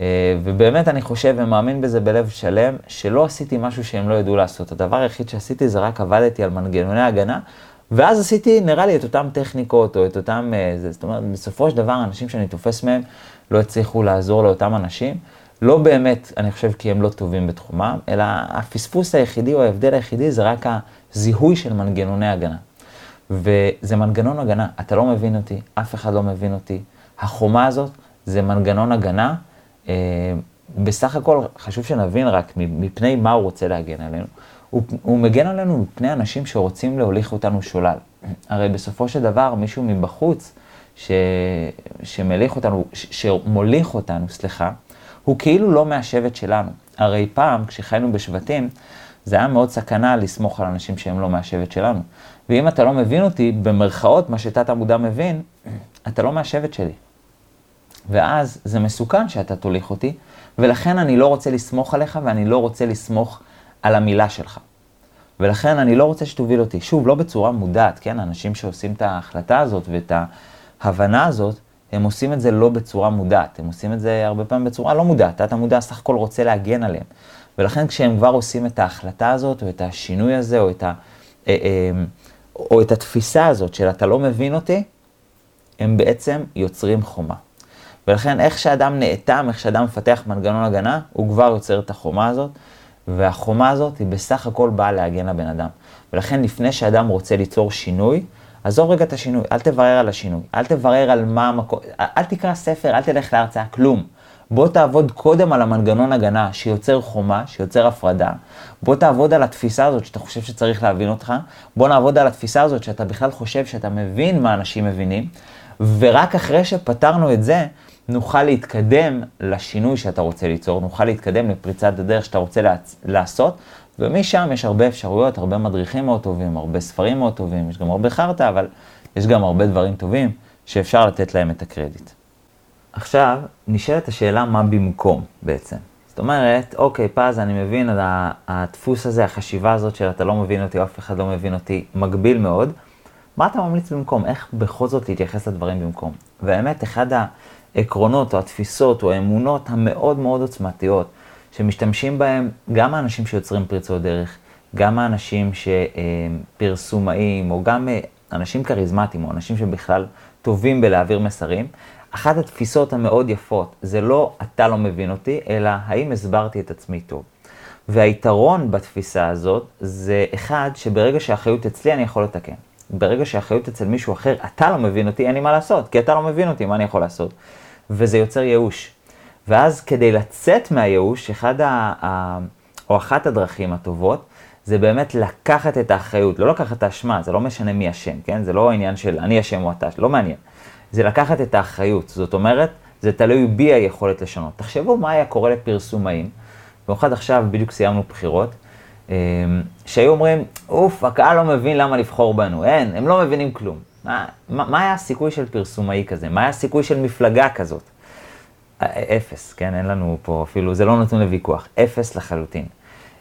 [0.00, 4.72] אה, ובאמת אני חושב ומאמין בזה בלב שלם, שלא עשיתי משהו שהם לא ידעו לעשות.
[4.72, 7.40] הדבר היחיד שעשיתי זה רק עבדתי על מנגנוני הגנה,
[7.90, 11.76] ואז עשיתי, נראה לי, את אותן טכניקות, או את אותם, אה, זאת אומרת, בסופו של
[11.76, 13.02] דבר, אנשים שאני תופס מהם
[13.50, 15.16] לא הצליחו לעזור לאותם אנשים.
[15.62, 20.30] לא באמת, אני חושב, כי הם לא טובים בתחומם, אלא הפספוס היחידי או ההבדל היחידי
[20.30, 20.66] זה רק
[21.14, 22.56] הזיהוי של מנגנוני הגנה.
[23.30, 26.80] וזה מנגנון הגנה, אתה לא מבין אותי, אף אחד לא מבין אותי.
[27.18, 27.90] החומה הזאת
[28.26, 29.34] זה מנגנון הגנה.
[29.88, 29.94] אה,
[30.78, 34.26] בסך הכל חשוב שנבין רק מפני מה הוא רוצה להגן עלינו.
[34.70, 37.96] הוא, הוא מגן עלינו מפני אנשים שרוצים להוליך אותנו שולל.
[38.48, 40.52] הרי בסופו של דבר מישהו מבחוץ
[40.96, 41.10] ש,
[42.02, 44.70] שמליך אותנו, ש, שמוליך אותנו, סליחה,
[45.24, 46.70] הוא כאילו לא מהשבט שלנו.
[46.98, 48.68] הרי פעם, כשחיינו בשבטים,
[49.24, 52.00] זה היה מאוד סכנה לסמוך על אנשים שהם לא מהשבט שלנו.
[52.48, 55.42] ואם אתה לא מבין אותי, במרכאות, מה שתת המודע מבין,
[56.08, 56.92] אתה לא מהשבט שלי.
[58.10, 60.16] ואז זה מסוכן שאתה תוליך אותי,
[60.58, 63.40] ולכן אני לא רוצה לסמוך עליך ואני לא רוצה לסמוך
[63.82, 64.58] על המילה שלך.
[65.40, 66.80] ולכן אני לא רוצה שתוביל אותי.
[66.80, 68.20] שוב, לא בצורה מודעת, כן?
[68.20, 70.12] אנשים שעושים את ההחלטה הזאת ואת
[70.80, 71.60] ההבנה הזאת,
[71.92, 75.04] הם עושים את זה לא בצורה מודעת, הם עושים את זה הרבה פעמים בצורה לא
[75.04, 77.04] מודעת, תת המודע סך הכל רוצה להגן עליהם.
[77.58, 80.92] ולכן כשהם כבר עושים את ההחלטה הזאת, או את השינוי הזה, או את, ה,
[81.48, 82.04] אה, אה,
[82.70, 84.82] או את התפיסה הזאת של אתה לא מבין אותי,
[85.78, 87.34] הם בעצם יוצרים חומה.
[88.08, 92.50] ולכן איך שאדם נאטם, איך שאדם מפתח מנגנון הגנה, הוא כבר יוצר את החומה הזאת,
[93.08, 95.68] והחומה הזאת היא בסך הכל באה להגן לבן אדם.
[96.12, 98.22] ולכן לפני שאדם רוצה ליצור שינוי,
[98.64, 102.54] עזוב רגע את השינוי, אל תברר על השינוי, אל תברר על מה המקום, אל תקרא
[102.54, 104.04] ספר, אל תלך להרצאה, כלום.
[104.50, 108.30] בוא תעבוד קודם על המנגנון הגנה שיוצר חומה, שיוצר הפרדה.
[108.82, 111.32] בוא תעבוד על התפיסה הזאת שאתה חושב שצריך להבין אותך.
[111.76, 115.28] בוא נעבוד על התפיסה הזאת שאתה בכלל חושב שאתה מבין מה אנשים מבינים.
[115.98, 117.66] ורק אחרי שפתרנו את זה,
[118.08, 122.60] נוכל להתקדם לשינוי שאתה רוצה ליצור, נוכל להתקדם לפריצת הדרך שאתה רוצה
[123.04, 123.58] לעשות,
[124.00, 128.10] ומשם יש הרבה אפשרויות, הרבה מדריכים מאוד טובים, הרבה ספרים מאוד טובים, יש גם הרבה
[128.10, 128.68] חרטא, אבל
[129.16, 130.30] יש גם הרבה דברים טובים
[130.66, 132.10] שאפשר לתת להם את הקרדיט.
[132.92, 135.76] עכשיו, נשאלת השאלה מה במקום בעצם.
[136.08, 137.90] זאת אומרת, אוקיי, פז, אני מבין,
[138.48, 142.38] הדפוס הזה, החשיבה הזאת של אתה לא מבין אותי, אף אחד לא מבין אותי, מגביל
[142.38, 142.72] מאוד.
[143.36, 144.24] מה אתה ממליץ במקום?
[144.24, 146.12] איך בכל זאת להתייחס לדברים במקום?
[146.42, 147.06] והאמת, אחד
[147.74, 151.06] העקרונות או התפיסות או האמונות המאוד מאוד עוצמתיות,
[151.52, 154.38] שמשתמשים בהם גם האנשים שיוצרים פריצות דרך,
[154.74, 158.00] גם האנשים שפרסומאים, או גם אה,
[158.32, 160.06] אנשים כריזמטיים, או אנשים שבכלל
[160.42, 161.66] טובים בלהעביר מסרים.
[162.10, 167.00] אחת התפיסות המאוד יפות זה לא אתה לא מבין אותי, אלא האם הסברתי את עצמי
[167.00, 167.22] טוב.
[167.88, 172.54] והיתרון בתפיסה הזאת זה אחד, שברגע שהאחריות אצלי אני יכול לתקן.
[172.90, 176.14] ברגע שהאחריות אצל מישהו אחר, אתה לא מבין אותי, אין לי מה לעשות, כי אתה
[176.14, 177.34] לא מבין אותי, מה אני יכול לעשות?
[177.90, 178.92] וזה יוצר ייאוש.
[179.48, 181.92] ואז כדי לצאת מהייאוש, אחד ה...
[182.02, 182.38] ה...
[182.90, 184.24] או אחת הדרכים הטובות,
[184.64, 188.42] זה באמת לקחת את האחריות, לא לקחת את האשמה, זה לא משנה מי אשם, כן?
[188.42, 190.36] זה לא עניין של אני אשם או אתה, לא מעניין.
[190.92, 194.52] זה לקחת את האחריות, זאת אומרת, זה תלוי בי היכולת לשנות.
[194.56, 196.30] תחשבו מה היה קורה לפרסומאים,
[196.88, 198.54] במיוחד עכשיו, בדיוק סיימנו בחירות,
[199.08, 199.14] אמ,
[199.86, 203.78] שהיו אומרים, אוף, הקהל לא מבין למה לבחור בנו, אין, הם לא מבינים כלום.
[204.04, 206.28] מה, מה היה הסיכוי של פרסומאי כזה?
[206.28, 207.82] מה היה הסיכוי של מפלגה כזאת?
[208.86, 209.74] אפס, כן?
[209.74, 212.64] אין לנו פה אפילו, זה לא נתון לוויכוח, אפס לחלוטין.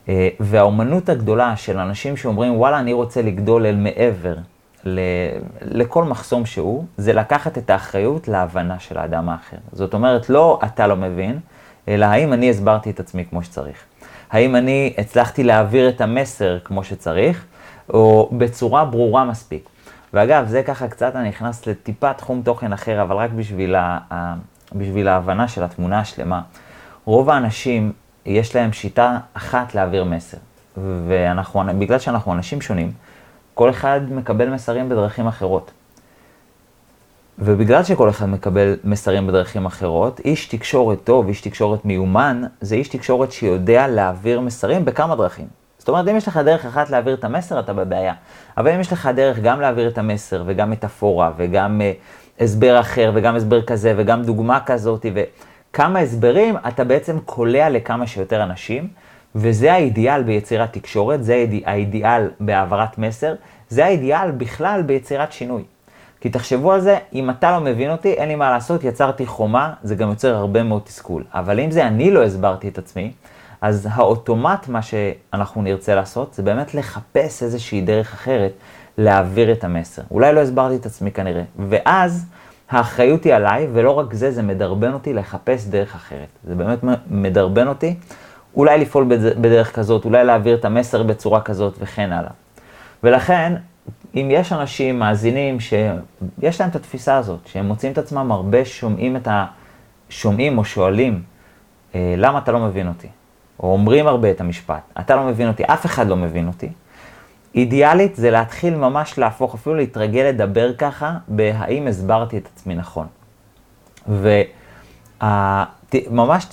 [0.09, 4.35] אה, והאומנות הגדולה של אנשים שאומרים, וואלה, אני רוצה לגדול אל מעבר
[4.85, 4.99] ל,
[5.61, 9.57] לכל מחסום שהוא, זה לקחת את האחריות להבנה של האדם האחר.
[9.71, 11.39] זאת אומרת, לא אתה לא מבין,
[11.87, 13.77] אלא האם אני הסברתי את עצמי כמו שצריך.
[14.31, 17.45] האם אני הצלחתי להעביר את המסר כמו שצריך,
[17.89, 19.69] או בצורה ברורה מספיק.
[20.13, 23.75] ואגב, זה ככה קצת אני נכנס לטיפה תחום תוכן אחר, אבל רק בשביל,
[24.75, 26.41] בשביל ההבנה של התמונה השלמה.
[27.05, 27.91] רוב האנשים,
[28.25, 30.37] יש להם שיטה אחת להעביר מסר.
[31.07, 32.91] ואנחנו, בגלל שאנחנו אנשים שונים,
[33.53, 35.71] כל אחד מקבל מסרים בדרכים אחרות.
[37.39, 42.87] ובגלל שכל אחד מקבל מסרים בדרכים אחרות, איש תקשורת טוב, איש תקשורת מיומן, זה איש
[42.87, 45.47] תקשורת שיודע להעביר מסרים בכמה דרכים.
[45.89, 48.13] אומרת, אם יש לך דרך אחת להעביר את המסר, אתה בבעיה.
[48.57, 53.11] אבל אם יש לך דרך גם להעביר את המסר, וגם מטאפורה, וגם uh, הסבר אחר,
[53.13, 58.87] וגם הסבר כזה, וגם דוגמה כזאת, וכמה הסברים, אתה בעצם קולע לכמה שיותר אנשים,
[59.35, 63.35] וזה האידיאל ביצירת תקשורת, זה האידיאל בהעברת מסר,
[63.69, 65.63] זה האידיאל בכלל ביצירת שינוי.
[66.21, 69.73] כי תחשבו על זה, אם אתה לא מבין אותי, אין לי מה לעשות, יצרתי חומה,
[69.83, 71.23] זה גם יוצר הרבה מאוד תסכול.
[71.33, 73.11] אבל אם זה אני לא הסברתי את עצמי,
[73.61, 78.51] אז האוטומט, מה שאנחנו נרצה לעשות, זה באמת לחפש איזושהי דרך אחרת
[78.97, 80.01] להעביר את המסר.
[80.11, 81.43] אולי לא הסברתי את עצמי כנראה.
[81.69, 82.25] ואז
[82.69, 86.27] האחריות היא עליי, ולא רק זה, זה מדרבן אותי לחפש דרך אחרת.
[86.43, 87.95] זה באמת מדרבן אותי,
[88.55, 89.05] אולי לפעול
[89.41, 92.31] בדרך כזאת, אולי להעביר את המסר בצורה כזאת וכן הלאה.
[93.03, 93.53] ולכן,
[94.15, 99.15] אם יש אנשים, מאזינים, שיש להם את התפיסה הזאת, שהם מוצאים את עצמם הרבה שומעים
[99.15, 99.45] את ה...
[100.09, 101.21] שומעים או שואלים,
[101.95, 103.07] אה, למה אתה לא מבין אותי?
[103.63, 106.69] או אומרים הרבה את המשפט, אתה לא מבין אותי, אף אחד לא מבין אותי.
[107.55, 113.07] אידיאלית זה להתחיל ממש להפוך, אפילו להתרגל לדבר ככה, בהאם הסברתי את עצמי נכון.
[116.03, 116.47] וממש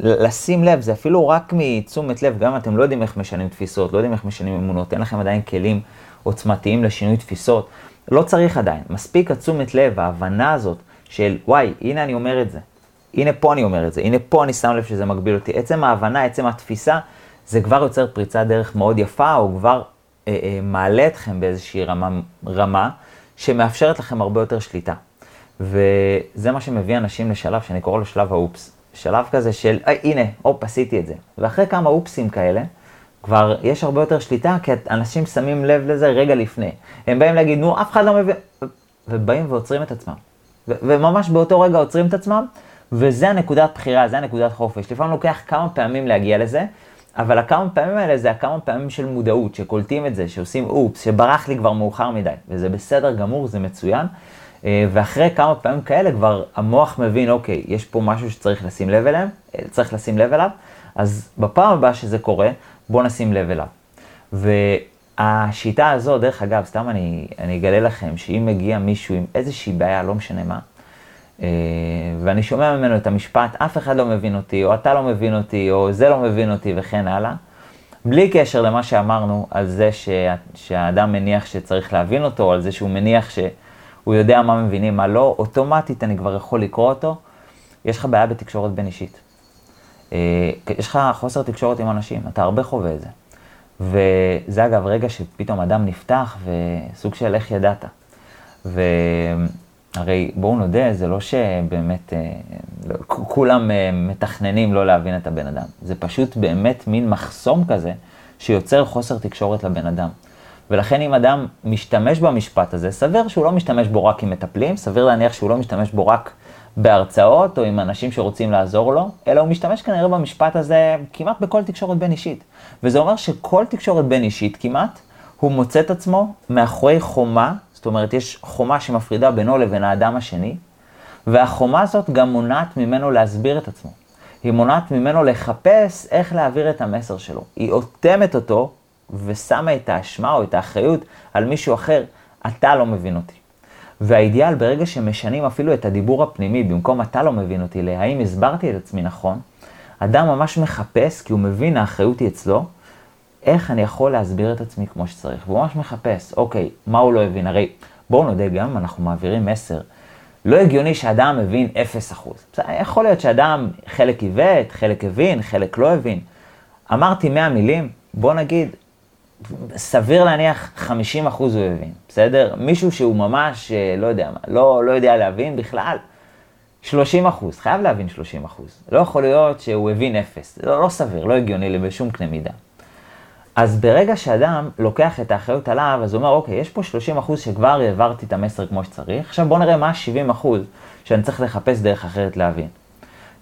[0.00, 3.92] לשים לב, זה אפילו רק מתשומת לב, גם אם אתם לא יודעים איך משנים תפיסות,
[3.92, 5.80] לא יודעים איך משנים אמונות, אין לכם עדיין כלים
[6.22, 7.68] עוצמתיים לשינוי תפיסות,
[8.10, 8.82] לא צריך עדיין.
[8.90, 12.58] מספיק התשומת לב, ההבנה הזאת של, וואי, הנה אני אומר את זה,
[13.14, 15.52] הנה פה אני אומר את זה, הנה פה אני שם לב שזה מגביל אותי.
[15.54, 16.98] עצם ההבנה, עצם התפיסה,
[17.46, 19.82] זה כבר יוצר פריצת דרך מאוד יפה, או כבר
[20.28, 22.90] אה, אה, מעלה אתכם באיזושהי רמה, רמה
[23.36, 24.94] שמאפשרת לכם הרבה יותר שליטה.
[25.60, 28.72] וזה מה שמביא אנשים לשלב שאני קורא לו שלב האופס.
[28.94, 31.14] שלב כזה של, אה, הנה, הופ, עשיתי את זה.
[31.38, 32.62] ואחרי כמה אופסים כאלה,
[33.22, 36.70] כבר יש הרבה יותר שליטה, כי אנשים שמים לב לזה רגע לפני.
[37.06, 38.36] הם באים להגיד, נו, אף אחד לא מבין,
[39.08, 40.14] ובאים ועוצרים את עצמם.
[40.68, 42.46] וממש באותו רגע עוצרים את עצמם,
[42.92, 44.92] וזה הנקודת בחירה, זה הנקודת חופש.
[44.92, 46.64] לפעמים לוקח כמה פעמים להגיע לזה,
[47.16, 51.48] אבל הכמה פעמים האלה זה הכמה פעמים של מודעות, שקולטים את זה, שעושים אופס, שברח
[51.48, 54.06] לי כבר מאוחר מדי, וזה בסדר גמור, זה מצוין.
[54.64, 59.06] אה, ואחרי כמה פעמים כאלה כבר המוח מבין, אוקיי, יש פה משהו שצריך לשים לב
[59.06, 60.50] אליו, אה, צריך לשים לב אליו,
[60.94, 62.50] אז בפעם הבאה שזה קורה,
[62.88, 63.66] בואו נשים לב אליו.
[64.32, 70.02] והשיטה הזו, דרך אגב, סתם אני, אני אגלה לכם, שאם מגיע מישהו עם איזושהי בעיה,
[70.02, 70.58] לא משנה מה,
[72.24, 75.70] ואני שומע ממנו את המשפט, אף אחד לא מבין אותי, או אתה לא מבין אותי,
[75.70, 77.34] או זה לא מבין אותי, וכן הלאה,
[78.04, 82.72] בלי קשר למה שאמרנו על זה שה, שהאדם מניח שצריך להבין אותו, או על זה
[82.72, 87.16] שהוא מניח שהוא יודע מה מבינים, מה לא, אוטומטית אני כבר יכול לקרוא אותו,
[87.84, 89.20] יש לך בעיה בתקשורת בין אישית.
[90.12, 93.08] אה, יש לך חוסר תקשורת עם אנשים, אתה הרבה חווה את זה.
[93.80, 96.36] וזה אגב רגע שפתאום אדם נפתח
[96.94, 97.84] וסוג של איך ידעת.
[99.96, 102.32] והרי בואו נודה, זה לא שבאמת אה,
[102.86, 105.66] לא, כולם אה, מתכננים לא להבין את הבן אדם.
[105.82, 107.92] זה פשוט באמת מין מחסום כזה
[108.38, 110.08] שיוצר חוסר תקשורת לבן אדם.
[110.70, 115.04] ולכן אם אדם משתמש במשפט הזה, סביר שהוא לא משתמש בו רק עם מטפלים, סביר
[115.04, 116.32] להניח שהוא לא משתמש בו רק
[116.76, 121.62] בהרצאות או עם אנשים שרוצים לעזור לו, אלא הוא משתמש כנראה במשפט הזה כמעט בכל
[121.62, 122.44] תקשורת בין אישית.
[122.82, 124.98] וזה אומר שכל תקשורת בין אישית כמעט,
[125.40, 130.56] הוא מוצא את עצמו מאחורי חומה זאת אומרת, יש חומה שמפרידה בינו לבין האדם השני,
[131.26, 133.90] והחומה הזאת גם מונעת ממנו להסביר את עצמו.
[134.42, 137.44] היא מונעת ממנו לחפש איך להעביר את המסר שלו.
[137.56, 138.70] היא אוטמת אותו
[139.24, 141.00] ושמה את האשמה או את האחריות
[141.34, 142.04] על מישהו אחר.
[142.46, 143.34] אתה לא מבין אותי.
[144.00, 148.74] והאידיאל, ברגע שמשנים אפילו את הדיבור הפנימי, במקום אתה לא מבין אותי, להאם הסברתי את
[148.74, 149.40] עצמי נכון,
[149.98, 152.64] אדם ממש מחפש, כי הוא מבין, האחריות היא אצלו,
[153.42, 155.42] איך אני יכול להסביר את עצמי כמו שצריך.
[155.46, 157.46] והוא ממש מחפש, אוקיי, מה הוא לא הבין?
[157.46, 157.68] הרי
[158.10, 159.80] בואו נודה, גם אם אנחנו מעבירים מסר,
[160.44, 161.68] לא הגיוני שאדם מבין
[162.56, 162.60] 0%.
[162.80, 166.20] יכול להיות שאדם חלק עיוות, חלק הבין, חלק לא הבין.
[166.92, 168.68] אמרתי 100 מילים, בוא נגיד,
[169.76, 172.54] סביר להניח 50 אחוז הוא הבין, בסדר?
[172.56, 175.96] מישהו שהוא ממש, אה, לא יודע מה, לא, לא יודע להבין בכלל,
[176.82, 178.82] 30 אחוז, חייב להבין 30 אחוז.
[178.92, 182.50] לא יכול להיות שהוא הבין אפס, לא, לא סביר, לא הגיוני בשום קנה מידה.
[183.58, 187.40] אז ברגע שאדם לוקח את האחריות עליו, אז הוא אומר, אוקיי, יש פה 30 אחוז
[187.40, 190.62] שכבר העברתי את המסר כמו שצריך, עכשיו בוא נראה מה ה-70 אחוז
[191.04, 192.68] שאני צריך לחפש דרך אחרת להבין.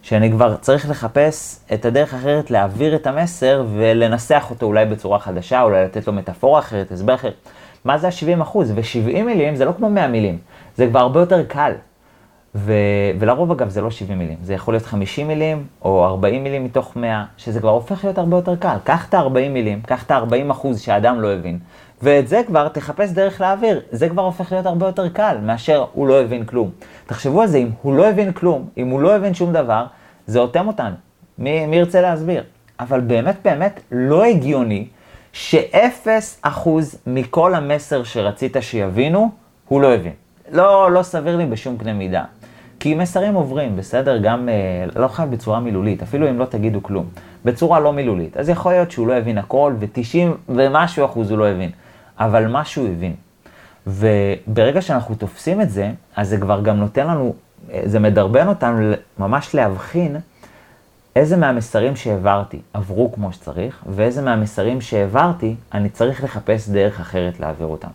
[0.03, 5.63] שאני כבר צריך לחפש את הדרך אחרת להעביר את המסר ולנסח אותו אולי בצורה חדשה,
[5.63, 7.31] אולי לתת לו מטאפורה אחרת, הסבר אחר.
[7.85, 8.71] מה זה ה-70 אחוז?
[8.71, 10.39] ו-70 מילים זה לא כמו 100 מילים,
[10.77, 11.73] זה כבר הרבה יותר קל.
[12.57, 12.73] ו...
[13.19, 16.97] ולרוב אגב זה לא 70 מילים, זה יכול להיות 50 מילים או 40 מילים מתוך
[16.97, 18.77] 100, שזה כבר הופך להיות הרבה יותר קל.
[18.85, 21.59] קח את ה-40 מילים, קח את ה-40 אחוז שאדם לא הבין,
[22.03, 26.07] ואת זה כבר תחפש דרך להעביר, זה כבר הופך להיות הרבה יותר קל מאשר הוא
[26.07, 26.71] לא הבין כלום.
[27.07, 29.87] תחשבו על זה, אם הוא לא הבין כלום, אם הוא לא הבין שום דבר,
[30.27, 30.97] זה אוטם אותנו.
[31.39, 32.45] מי, מי ירצה להסביר?
[32.81, 34.87] אבל באמת באמת לא הגיוני
[35.33, 39.31] שאפס אחוז מכל המסר שרצית שיבינו,
[39.69, 40.13] הוא לא הבין.
[40.53, 42.25] לא, לא סביר לי בשום קנה מידה.
[42.81, 44.19] כי מסרים עוברים, בסדר?
[44.19, 47.07] גם, אה, לא חייב בצורה מילולית, אפילו אם לא תגידו כלום.
[47.45, 48.37] בצורה לא מילולית.
[48.37, 51.71] אז יכול להיות שהוא לא הבין הכל, ו-90 ומשהו אחוז הוא לא הבין.
[52.19, 53.15] אבל משהו הוא הבין.
[53.87, 57.35] וברגע שאנחנו תופסים את זה, אז זה כבר גם נותן לנו,
[57.73, 60.17] אה, זה מדרבן אותנו ממש להבחין
[61.17, 67.67] איזה מהמסרים שהעברתי עברו כמו שצריך, ואיזה מהמסרים שהעברתי, אני צריך לחפש דרך אחרת להעביר
[67.67, 67.89] אותם.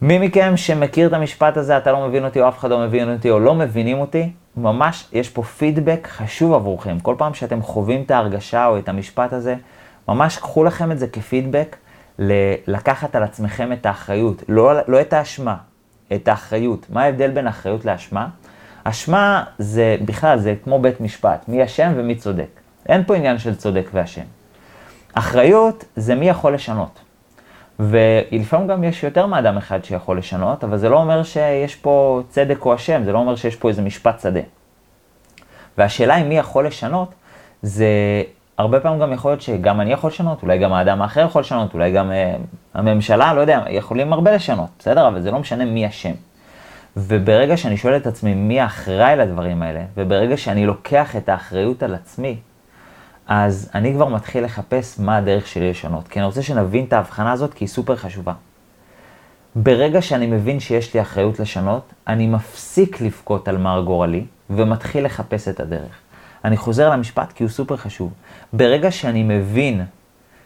[0.00, 3.12] מי מכם שמכיר את המשפט הזה, אתה לא מבין אותי או אף אחד לא מבין
[3.12, 7.00] אותי או לא מבינים אותי, ממש יש פה פידבק חשוב עבורכם.
[7.00, 9.56] כל פעם שאתם חווים את ההרגשה או את המשפט הזה,
[10.08, 11.76] ממש קחו לכם את זה כפידבק,
[12.66, 15.56] לקחת על עצמכם את האחריות, לא, לא את האשמה,
[16.12, 16.86] את האחריות.
[16.90, 18.28] מה ההבדל בין אחריות לאשמה?
[18.84, 22.48] אשמה זה בכלל, זה כמו בית משפט, מי אשם ומי צודק.
[22.88, 24.22] אין פה עניין של צודק ואשם.
[25.14, 27.05] אחריות זה מי יכול לשנות.
[27.80, 32.66] ולפעמים גם יש יותר מאדם אחד שיכול לשנות, אבל זה לא אומר שיש פה צדק
[32.66, 34.40] או אשם, זה לא אומר שיש פה איזה משפט שדה.
[35.78, 37.14] והשאלה אם מי יכול לשנות,
[37.62, 37.86] זה
[38.58, 41.74] הרבה פעמים גם יכול להיות שגם אני יכול לשנות, אולי גם האדם האחר יכול לשנות,
[41.74, 42.14] אולי גם uh,
[42.74, 45.08] הממשלה, לא יודע, יכולים הרבה לשנות, בסדר?
[45.08, 46.12] אבל זה לא משנה מי אשם.
[46.96, 51.94] וברגע שאני שואל את עצמי מי האחראי לדברים האלה, וברגע שאני לוקח את האחריות על
[51.94, 52.36] עצמי,
[53.26, 56.08] אז אני כבר מתחיל לחפש מה הדרך שלי לשנות.
[56.08, 58.32] כי אני רוצה שנבין את ההבחנה הזאת, כי היא סופר חשובה.
[59.56, 65.48] ברגע שאני מבין שיש לי אחריות לשנות, אני מפסיק לבכות על מר גורלי, ומתחיל לחפש
[65.48, 66.00] את הדרך.
[66.44, 68.12] אני חוזר למשפט כי הוא סופר חשוב.
[68.52, 69.84] ברגע שאני מבין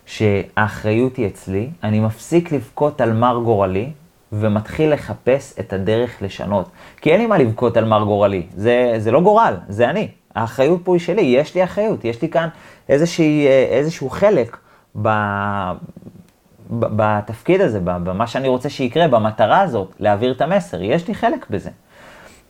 [0.07, 3.93] שהאחריות היא אצלי, אני מפסיק לבכות על מר גורלי,
[4.33, 6.69] ומתחיל לחפש את הדרך לשנות.
[7.01, 10.09] כי אין לי מה לבכות על מר גורלי, זה, זה לא גורל, זה אני.
[10.35, 12.49] האחריות פה היא שלי, יש לי אחריות, יש לי כאן
[12.89, 14.57] איזושהי, איזשהו חלק
[15.03, 15.09] ב,
[16.71, 21.47] ב, בתפקיד הזה, במה שאני רוצה שיקרה, במטרה הזאת, להעביר את המסר, יש לי חלק
[21.51, 21.71] בזה.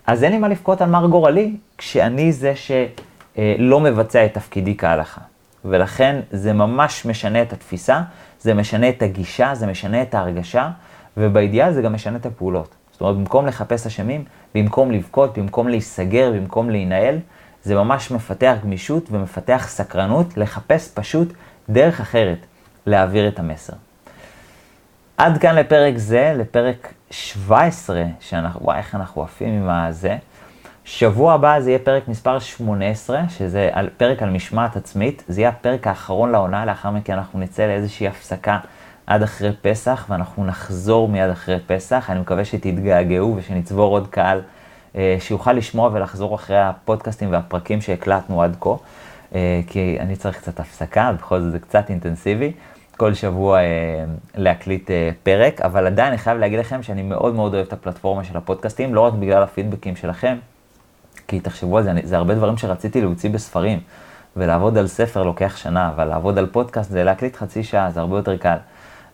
[0.06, 5.20] אז אין לי מה לבכות על מר גורלי, כשאני זה שלא מבצע את תפקידי כהלכה.
[5.64, 8.02] ולכן זה ממש משנה את התפיסה,
[8.40, 10.70] זה משנה את הגישה, זה משנה את ההרגשה,
[11.16, 12.74] ובאידיאל זה גם משנה את הפעולות.
[12.92, 17.18] זאת אומרת, במקום לחפש אשמים, במקום לבכות, במקום להיסגר, במקום להינעל,
[17.64, 21.32] זה ממש מפתח גמישות ומפתח סקרנות לחפש פשוט
[21.68, 22.38] דרך אחרת
[22.86, 23.72] להעביר את המסר.
[25.16, 30.16] עד כאן לפרק זה, לפרק 17, שאנחנו, וואי, איך אנחנו עפים עם הזה.
[30.84, 35.24] שבוע הבא זה יהיה פרק מספר 18, שזה על, פרק על משמעת עצמית.
[35.28, 38.58] זה יהיה הפרק האחרון לעונה, לאחר מכן אנחנו נצא לאיזושהי הפסקה
[39.06, 42.10] עד אחרי פסח, ואנחנו נחזור מיד אחרי פסח.
[42.10, 44.40] אני מקווה שתתגעגעו ושנצבור עוד קהל.
[44.96, 48.70] אה, שיוכל לשמוע ולחזור אחרי הפודקאסטים והפרקים שהקלטנו עד כה,
[49.34, 52.52] אה, כי אני צריך קצת הפסקה, בכל זאת זה קצת אינטנסיבי.
[52.96, 53.64] כל שבוע אה,
[54.34, 54.90] להקליט
[55.22, 58.94] פרק, אבל עדיין אני חייב להגיד לכם שאני מאוד מאוד אוהב את הפלטפורמה של הפודקאסטים,
[58.94, 60.36] לא רק בגלל הפידבקים שלכם,
[61.28, 63.80] כי תחשבו על זה, זה הרבה דברים שרציתי להוציא בספרים,
[64.36, 68.16] ולעבוד על ספר לוקח שנה, אבל לעבוד על פודקאסט זה להקליט חצי שעה, זה הרבה
[68.16, 68.56] יותר קל.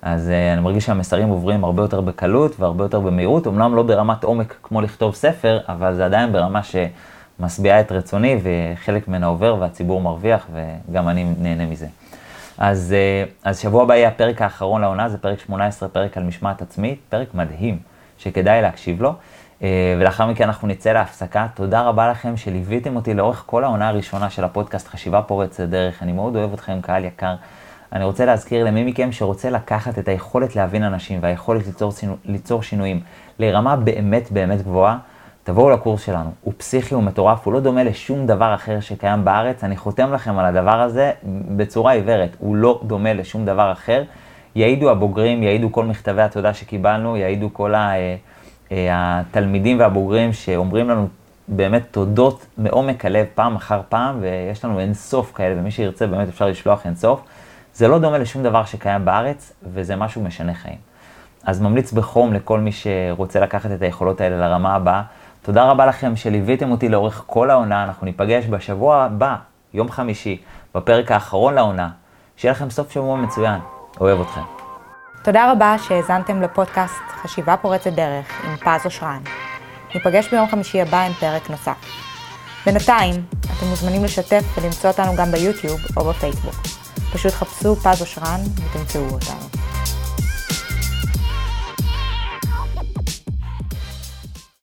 [0.03, 4.25] אז uh, אני מרגיש שהמסרים עוברים הרבה יותר בקלות והרבה יותר במהירות, אמנם לא ברמת
[4.25, 10.01] עומק כמו לכתוב ספר, אבל זה עדיין ברמה שמשביעה את רצוני וחלק ממנה עובר והציבור
[10.01, 11.87] מרוויח וגם אני נהנה מזה.
[12.59, 16.63] אז, uh, אז שבוע הבא יהיה הפרק האחרון לעונה, זה פרק 18, פרק על משמעת
[16.63, 17.79] עצמית, פרק מדהים
[18.19, 19.13] שכדאי להקשיב לו.
[19.61, 19.63] Uh,
[19.99, 21.47] ולאחר מכן אנחנו נצא להפסקה.
[21.55, 26.03] תודה רבה לכם שליוויתם אותי לאורך כל העונה הראשונה של הפודקאסט חשיבה פורצת דרך.
[26.03, 27.35] אני מאוד אוהב אתכם, קהל יקר.
[27.97, 31.93] אני רוצה להזכיר למי מכם שרוצה לקחת את היכולת להבין אנשים והיכולת ליצור,
[32.25, 33.01] ליצור שינויים
[33.39, 34.99] לרמה באמת באמת גבוהה,
[35.45, 36.31] תבואו לקורס שלנו.
[36.43, 39.65] הוא פסיכי, הוא מטורף, הוא לא דומה לשום דבר אחר שקיים בארץ.
[39.65, 41.11] אני חותם לכם על הדבר הזה
[41.57, 44.03] בצורה עיוורת, הוא לא דומה לשום דבר אחר.
[44.55, 48.17] יעידו הבוגרים, יעידו כל מכתבי התודה שקיבלנו, יעידו כל ה, אה,
[48.73, 51.09] אה, התלמידים והבוגרים שאומרים לנו
[51.49, 56.29] באמת תודות מעומק הלב פעם אחר פעם, ויש לנו אין סוף כאלה, ומי שירצה באמת
[56.29, 57.21] אפשר לשלוח אין סוף.
[57.77, 60.79] זה לא דומה לשום דבר שקיים בארץ, וזה משהו משנה חיים.
[61.45, 65.03] אז ממליץ בחום לכל מי שרוצה לקחת את היכולות האלה לרמה הבאה.
[65.43, 69.37] תודה רבה לכם שליוויתם אותי לאורך כל העונה, אנחנו ניפגש בשבוע הבא,
[69.75, 70.43] יום חמישי,
[70.75, 71.89] בפרק האחרון לעונה.
[72.37, 73.61] שיהיה לכם סוף שבוע מצוין,
[74.01, 74.41] אוהב אתכם.
[75.23, 79.21] תודה רבה שהאזנתם לפודקאסט חשיבה פורצת דרך עם פז אושרן.
[79.95, 81.77] ניפגש ביום חמישי הבא עם פרק נוסף.
[82.67, 86.86] בינתיים, אתם מוזמנים לשתף ולמצוא אותנו גם ביוטיוב או בפייסבוק.
[87.17, 89.56] פשוט חפשו פז אושרן ותמצאו אותנו.